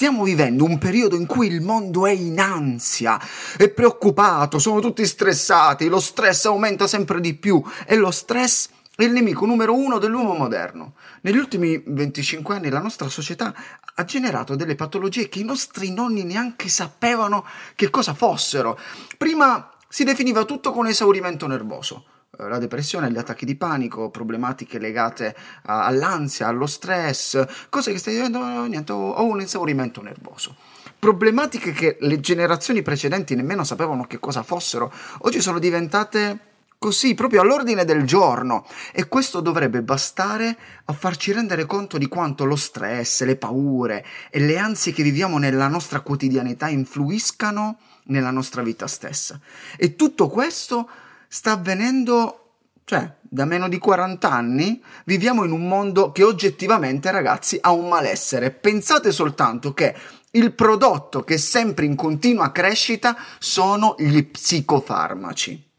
[0.00, 3.20] Stiamo vivendo un periodo in cui il mondo è in ansia,
[3.58, 9.02] è preoccupato, sono tutti stressati, lo stress aumenta sempre di più e lo stress è
[9.02, 10.94] il nemico numero uno dell'uomo moderno.
[11.20, 13.54] Negli ultimi 25 anni la nostra società
[13.94, 17.44] ha generato delle patologie che i nostri nonni neanche sapevano
[17.74, 18.78] che cosa fossero.
[19.18, 22.04] Prima si definiva tutto con esaurimento nervoso
[22.36, 25.34] la depressione, gli attacchi di panico, problematiche legate
[25.64, 30.56] a, all'ansia, allo stress, cose che stai diventando, niente, ho, ho un esaurimento nervoso.
[30.98, 37.42] Problematiche che le generazioni precedenti nemmeno sapevano che cosa fossero, oggi sono diventate così, proprio
[37.42, 38.66] all'ordine del giorno.
[38.92, 44.40] E questo dovrebbe bastare a farci rendere conto di quanto lo stress, le paure e
[44.40, 49.38] le ansie che viviamo nella nostra quotidianità influiscano nella nostra vita stessa.
[49.76, 50.88] E tutto questo
[51.32, 57.56] sta avvenendo, cioè, da meno di 40 anni viviamo in un mondo che oggettivamente, ragazzi,
[57.60, 58.50] ha un malessere.
[58.50, 59.94] Pensate soltanto che
[60.32, 65.70] il prodotto che è sempre in continua crescita sono gli psicofarmaci.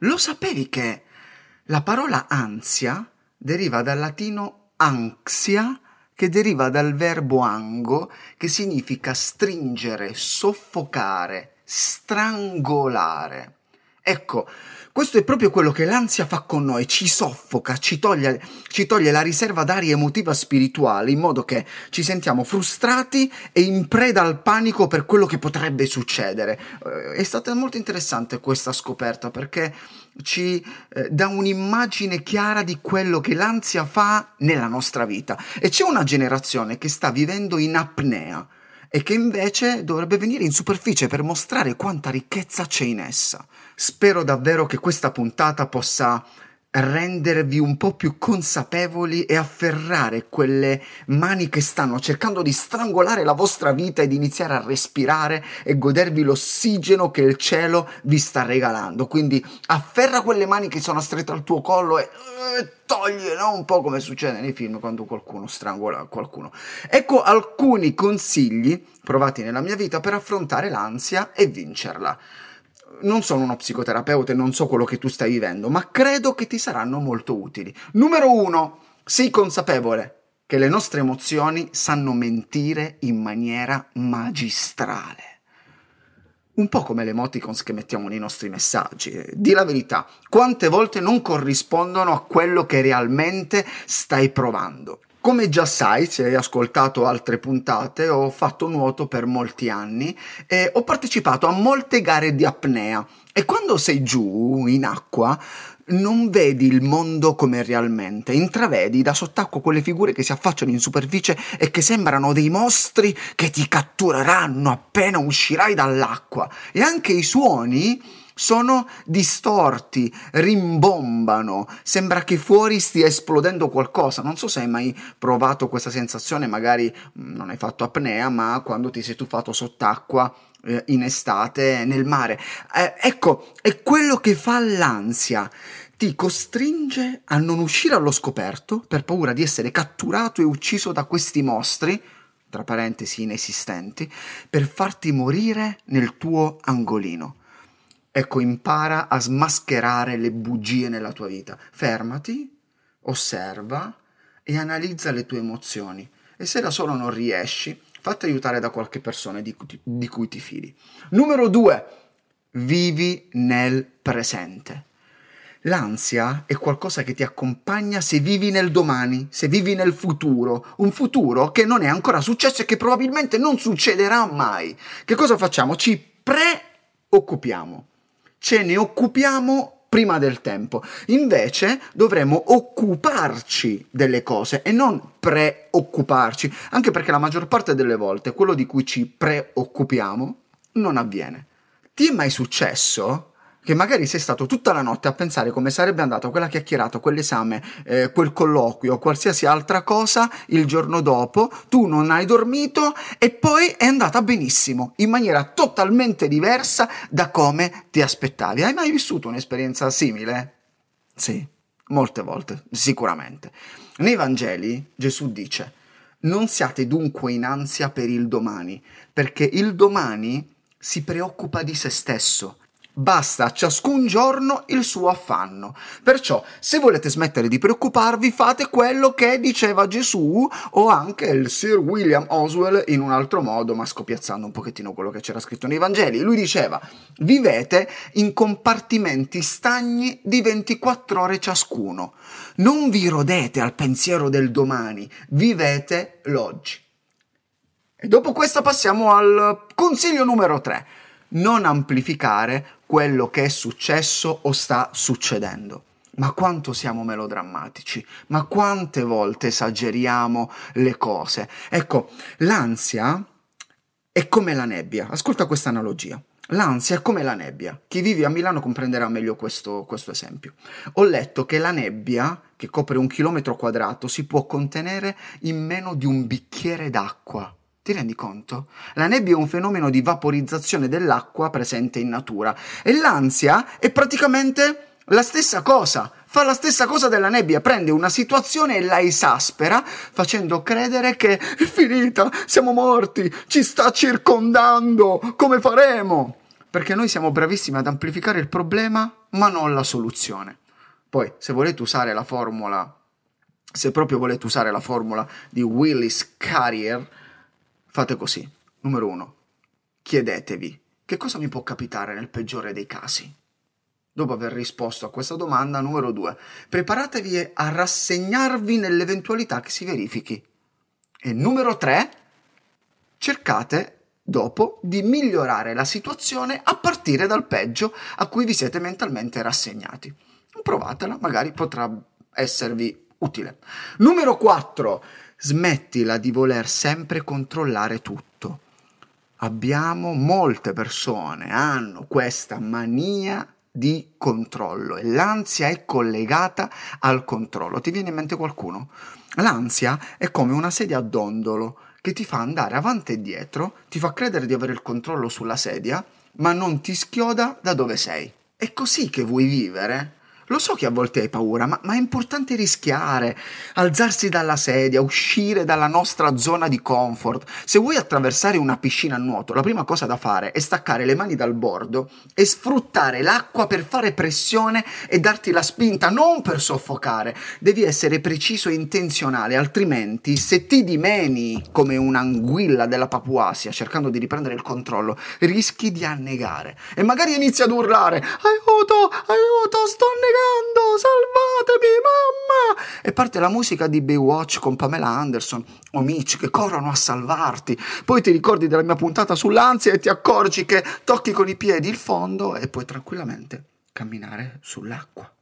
[0.00, 1.02] Lo sapevi che
[1.64, 5.80] la parola ansia deriva dal latino anxia,
[6.14, 13.55] che deriva dal verbo ango, che significa stringere, soffocare, strangolare.
[14.08, 14.46] Ecco,
[14.92, 19.10] questo è proprio quello che l'ansia fa con noi, ci soffoca, ci toglie, ci toglie,
[19.10, 24.40] la riserva d'aria emotiva spirituale, in modo che ci sentiamo frustrati e in preda al
[24.42, 26.56] panico per quello che potrebbe succedere.
[26.86, 29.74] Eh, è stata molto interessante questa scoperta perché
[30.22, 35.36] ci eh, dà un'immagine chiara di quello che l'ansia fa nella nostra vita.
[35.58, 38.46] E c'è una generazione che sta vivendo in apnea
[38.88, 43.46] e che invece dovrebbe venire in superficie per mostrare quanta ricchezza c'è in essa.
[43.74, 46.24] Spero davvero che questa puntata possa
[46.80, 53.32] rendervi un po' più consapevoli e afferrare quelle mani che stanno cercando di strangolare la
[53.32, 59.06] vostra vita ed iniziare a respirare e godervi l'ossigeno che il cielo vi sta regalando.
[59.06, 62.08] Quindi afferra quelle mani che sono strette al tuo collo e
[63.38, 63.54] no?
[63.54, 66.52] un po' come succede nei film quando qualcuno strangola qualcuno.
[66.88, 72.18] Ecco alcuni consigli provati nella mia vita per affrontare l'ansia e vincerla
[73.02, 76.46] non sono uno psicoterapeuta e non so quello che tu stai vivendo, ma credo che
[76.46, 77.74] ti saranno molto utili.
[77.92, 80.12] Numero uno, sii consapevole
[80.46, 85.40] che le nostre emozioni sanno mentire in maniera magistrale.
[86.54, 89.22] Un po' come le emoticons che mettiamo nei nostri messaggi.
[89.32, 95.00] Di la verità, quante volte non corrispondono a quello che realmente stai provando.
[95.26, 100.16] Come già sai, se hai ascoltato altre puntate, ho fatto nuoto per molti anni
[100.46, 103.04] e ho partecipato a molte gare di apnea.
[103.32, 105.36] E quando sei giù in acqua,
[105.86, 110.78] non vedi il mondo come realmente, intravedi da sott'acqua quelle figure che si affacciano in
[110.78, 116.48] superficie e che sembrano dei mostri che ti cattureranno appena uscirai dall'acqua.
[116.70, 118.00] E anche i suoni
[118.38, 124.20] sono distorti, rimbombano, sembra che fuori stia esplodendo qualcosa.
[124.20, 128.60] Non so se hai mai provato questa sensazione, magari mm, non hai fatto apnea, ma
[128.62, 130.34] quando ti sei tuffato sott'acqua
[130.64, 132.38] eh, in estate nel mare.
[132.74, 135.50] Eh, ecco, è quello che fa l'ansia
[135.96, 141.04] ti costringe a non uscire allo scoperto per paura di essere catturato e ucciso da
[141.04, 141.98] questi mostri,
[142.50, 144.12] tra parentesi inesistenti,
[144.50, 147.36] per farti morire nel tuo angolino.
[148.18, 151.58] Ecco, impara a smascherare le bugie nella tua vita.
[151.70, 152.50] Fermati,
[153.02, 153.94] osserva
[154.42, 156.08] e analizza le tue emozioni.
[156.38, 160.40] E se da solo non riesci, fatti aiutare da qualche persona di, di cui ti
[160.40, 160.74] fidi.
[161.10, 161.84] Numero due,
[162.52, 164.84] vivi nel presente.
[165.64, 170.90] L'ansia è qualcosa che ti accompagna se vivi nel domani, se vivi nel futuro, un
[170.90, 174.74] futuro che non è ancora successo e che probabilmente non succederà mai.
[175.04, 175.76] Che cosa facciamo?
[175.76, 177.88] Ci preoccupiamo
[178.38, 180.82] ce ne occupiamo prima del tempo.
[181.06, 188.32] Invece dovremmo occuparci delle cose e non preoccuparci, anche perché la maggior parte delle volte
[188.32, 190.36] quello di cui ci preoccupiamo
[190.72, 191.46] non avviene.
[191.94, 193.32] Ti è mai successo
[193.66, 197.60] che magari sei stato tutta la notte a pensare come sarebbe andato quella chiacchierata, quell'esame,
[197.84, 203.74] eh, quel colloquio, qualsiasi altra cosa il giorno dopo, tu non hai dormito e poi
[203.76, 208.62] è andata benissimo, in maniera totalmente diversa da come ti aspettavi.
[208.62, 210.52] Hai mai vissuto un'esperienza simile?
[211.12, 211.44] Sì,
[211.88, 213.50] molte volte, sicuramente.
[213.96, 215.72] Nei Vangeli Gesù dice,
[216.20, 218.80] non siate dunque in ansia per il domani,
[219.12, 222.58] perché il domani si preoccupa di se stesso
[222.98, 225.74] Basta a ciascun giorno il suo affanno.
[226.02, 231.76] Perciò, se volete smettere di preoccuparvi, fate quello che diceva Gesù o anche il Sir
[231.76, 235.76] William Oswell in un altro modo, ma scopiazzando un pochettino quello che c'era scritto nei
[235.76, 236.20] Vangeli.
[236.20, 236.80] Lui diceva:
[237.18, 242.14] Vivete in compartimenti stagni di 24 ore ciascuno.
[242.56, 246.80] Non vi rodete al pensiero del domani, vivete l'oggi.
[247.94, 254.52] E dopo questo passiamo al consiglio numero 3 non amplificare quello che è successo o
[254.52, 255.84] sta succedendo.
[256.16, 261.48] Ma quanto siamo melodrammatici, ma quante volte esageriamo le cose.
[261.68, 263.22] Ecco, l'ansia
[264.12, 265.08] è come la nebbia.
[265.10, 266.18] Ascolta questa analogia.
[266.50, 267.78] L'ansia è come la nebbia.
[267.88, 270.54] Chi vive a Milano comprenderà meglio questo, questo, esempio.
[270.94, 275.94] Ho letto che la nebbia, che copre un chilometro quadrato, si può contenere in meno
[275.94, 277.55] di un bicchiere d'acqua.
[277.86, 278.66] Ti rendi conto?
[278.94, 282.52] La nebbia è un fenomeno di vaporizzazione dell'acqua presente in natura
[282.82, 286.10] e l'ansia è praticamente la stessa cosa.
[286.24, 291.38] Fa la stessa cosa della nebbia, prende una situazione e la esaspera, facendo credere che
[291.38, 296.38] è finita, siamo morti, ci sta circondando, come faremo?
[296.68, 300.58] Perché noi siamo bravissimi ad amplificare il problema, ma non la soluzione.
[301.08, 302.96] Poi, se volete usare la formula,
[303.72, 307.06] se proprio volete usare la formula di Willis Carrier,
[307.96, 308.46] Fate così.
[308.80, 309.36] Numero uno.
[310.02, 313.34] Chiedetevi che cosa mi può capitare nel peggiore dei casi.
[314.12, 316.36] Dopo aver risposto a questa domanda, numero due,
[316.68, 320.44] preparatevi a rassegnarvi nell'eventualità che si verifichi.
[321.18, 322.10] E numero tre,
[323.16, 329.40] cercate dopo di migliorare la situazione a partire dal peggio a cui vi siete mentalmente
[329.40, 330.14] rassegnati.
[330.62, 331.90] Provatela, magari potrà
[332.34, 333.56] esservi utile.
[333.98, 335.02] Numero 4
[335.38, 338.60] smettila di voler sempre controllare tutto.
[339.40, 347.80] Abbiamo molte persone hanno questa mania di controllo e l'ansia è collegata al controllo.
[347.80, 348.88] Ti viene in mente qualcuno?
[349.34, 353.98] L'ansia è come una sedia a dondolo che ti fa andare avanti e dietro, ti
[353.98, 356.02] fa credere di avere il controllo sulla sedia,
[356.36, 358.32] ma non ti schioda da dove sei.
[358.56, 360.15] È così che vuoi vivere?
[360.48, 363.36] Lo so che a volte hai paura, ma, ma, è importante rischiare,
[363.74, 367.50] alzarsi dalla sedia, uscire dalla nostra zona di comfort.
[367.64, 371.16] Se vuoi attraversare una piscina a nuoto, la prima cosa da fare è staccare le
[371.16, 376.60] mani dal bordo e sfruttare l'acqua per fare pressione e darti la spinta, non per
[376.60, 377.34] soffocare.
[377.58, 384.20] Devi essere preciso e intenzionale, altrimenti se ti dimeni come un'anguilla della Papuasia cercando di
[384.20, 386.78] riprendere il controllo, rischi di annegare.
[386.94, 393.02] E magari inizi ad urlare, aiuto, aiuto, sto annegando pregando, salvatemi, mamma!
[393.02, 397.78] E parte la musica di Baywatch con Pamela Anderson o Mitch che corrono a salvarti.
[398.04, 401.88] Poi ti ricordi della mia puntata sull'ansia e ti accorgi che tocchi con i piedi
[401.88, 405.32] il fondo e puoi tranquillamente camminare sull'acqua.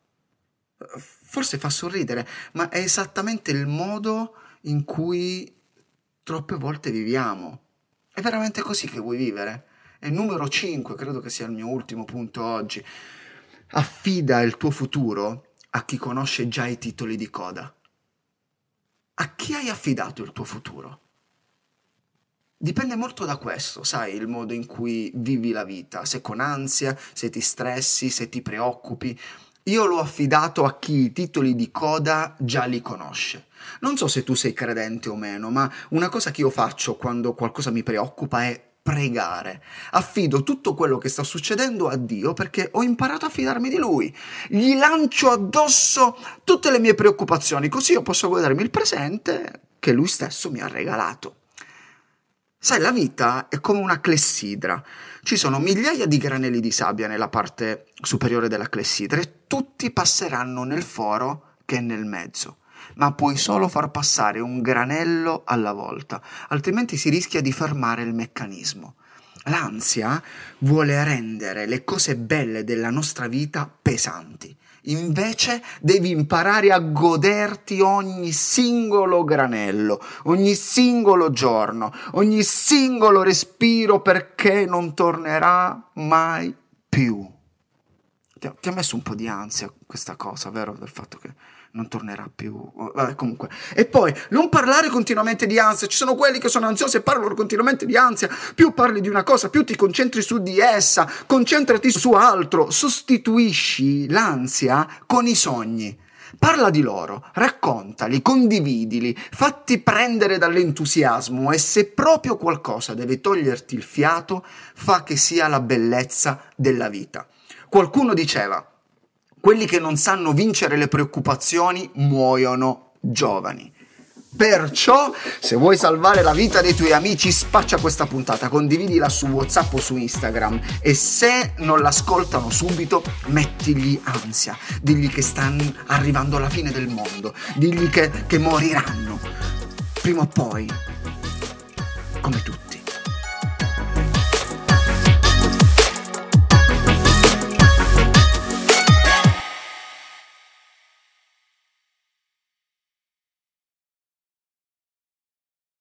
[0.97, 5.52] Forse fa sorridere, ma è esattamente il modo in cui
[6.23, 7.61] troppe volte viviamo.
[8.12, 9.67] È veramente così che vuoi vivere?
[9.99, 12.85] E numero 5, credo che sia il mio ultimo punto oggi.
[13.76, 17.75] Affida il tuo futuro a chi conosce già i titoli di coda.
[19.14, 21.00] A chi hai affidato il tuo futuro?
[22.57, 26.97] Dipende molto da questo, sai, il modo in cui vivi la vita, se con ansia,
[27.12, 29.19] se ti stressi, se ti preoccupi.
[29.64, 33.47] Io l'ho affidato a chi i titoli di coda già li conosce.
[33.81, 37.35] Non so se tu sei credente o meno, ma una cosa che io faccio quando
[37.35, 39.62] qualcosa mi preoccupa è pregare.
[39.93, 44.14] Affido tutto quello che sta succedendo a Dio perché ho imparato a fidarmi di Lui.
[44.47, 50.07] Gli lancio addosso tutte le mie preoccupazioni, così io posso godermi il presente che Lui
[50.07, 51.37] stesso mi ha regalato.
[52.59, 54.83] Sai, la vita è come una clessidra.
[55.23, 60.64] Ci sono migliaia di granelli di sabbia nella parte superiore della clessidra e tutti passeranno
[60.64, 62.59] nel foro che è nel mezzo
[62.95, 68.14] ma puoi solo far passare un granello alla volta, altrimenti si rischia di fermare il
[68.14, 68.95] meccanismo.
[69.45, 70.23] L'ansia
[70.59, 74.57] vuole rendere le cose belle della nostra vita pesanti.
[74.87, 84.67] Invece devi imparare a goderti ogni singolo granello, ogni singolo giorno, ogni singolo respiro perché
[84.67, 86.55] non tornerà mai
[86.88, 87.26] più.
[88.38, 90.75] ti ha, messo un po' di ansia questa cosa, vero?
[90.79, 91.33] Del fatto che
[91.75, 92.57] non tornerà più.
[92.75, 93.49] Vabbè, comunque.
[93.75, 95.87] E poi non parlare continuamente di ansia.
[95.87, 98.28] Ci sono quelli che sono ansiosi e parlano continuamente di ansia.
[98.54, 101.11] Più parli di una cosa, più ti concentri su di essa.
[101.26, 102.71] Concentrati su altro.
[102.71, 105.99] Sostituisci l'ansia con i sogni.
[106.38, 113.85] Parla di loro, raccontali, condividili, fatti prendere dall'entusiasmo e se proprio qualcosa deve toglierti il
[113.85, 117.25] fiato, fa che sia la bellezza della vita.
[117.69, 118.74] Qualcuno diceva,
[119.45, 123.71] quelli che non sanno vincere le preoccupazioni muoiono giovani.
[124.35, 129.75] Perciò, se vuoi salvare la vita dei tuoi amici, spaccia questa puntata, condividila su WhatsApp
[129.75, 136.49] o su Instagram e se non l'ascoltano subito, mettigli ansia, digli che stanno arrivando alla
[136.49, 139.21] fine del mondo, digli che, che moriranno,
[140.01, 140.67] prima o poi,
[142.23, 142.63] come tutti.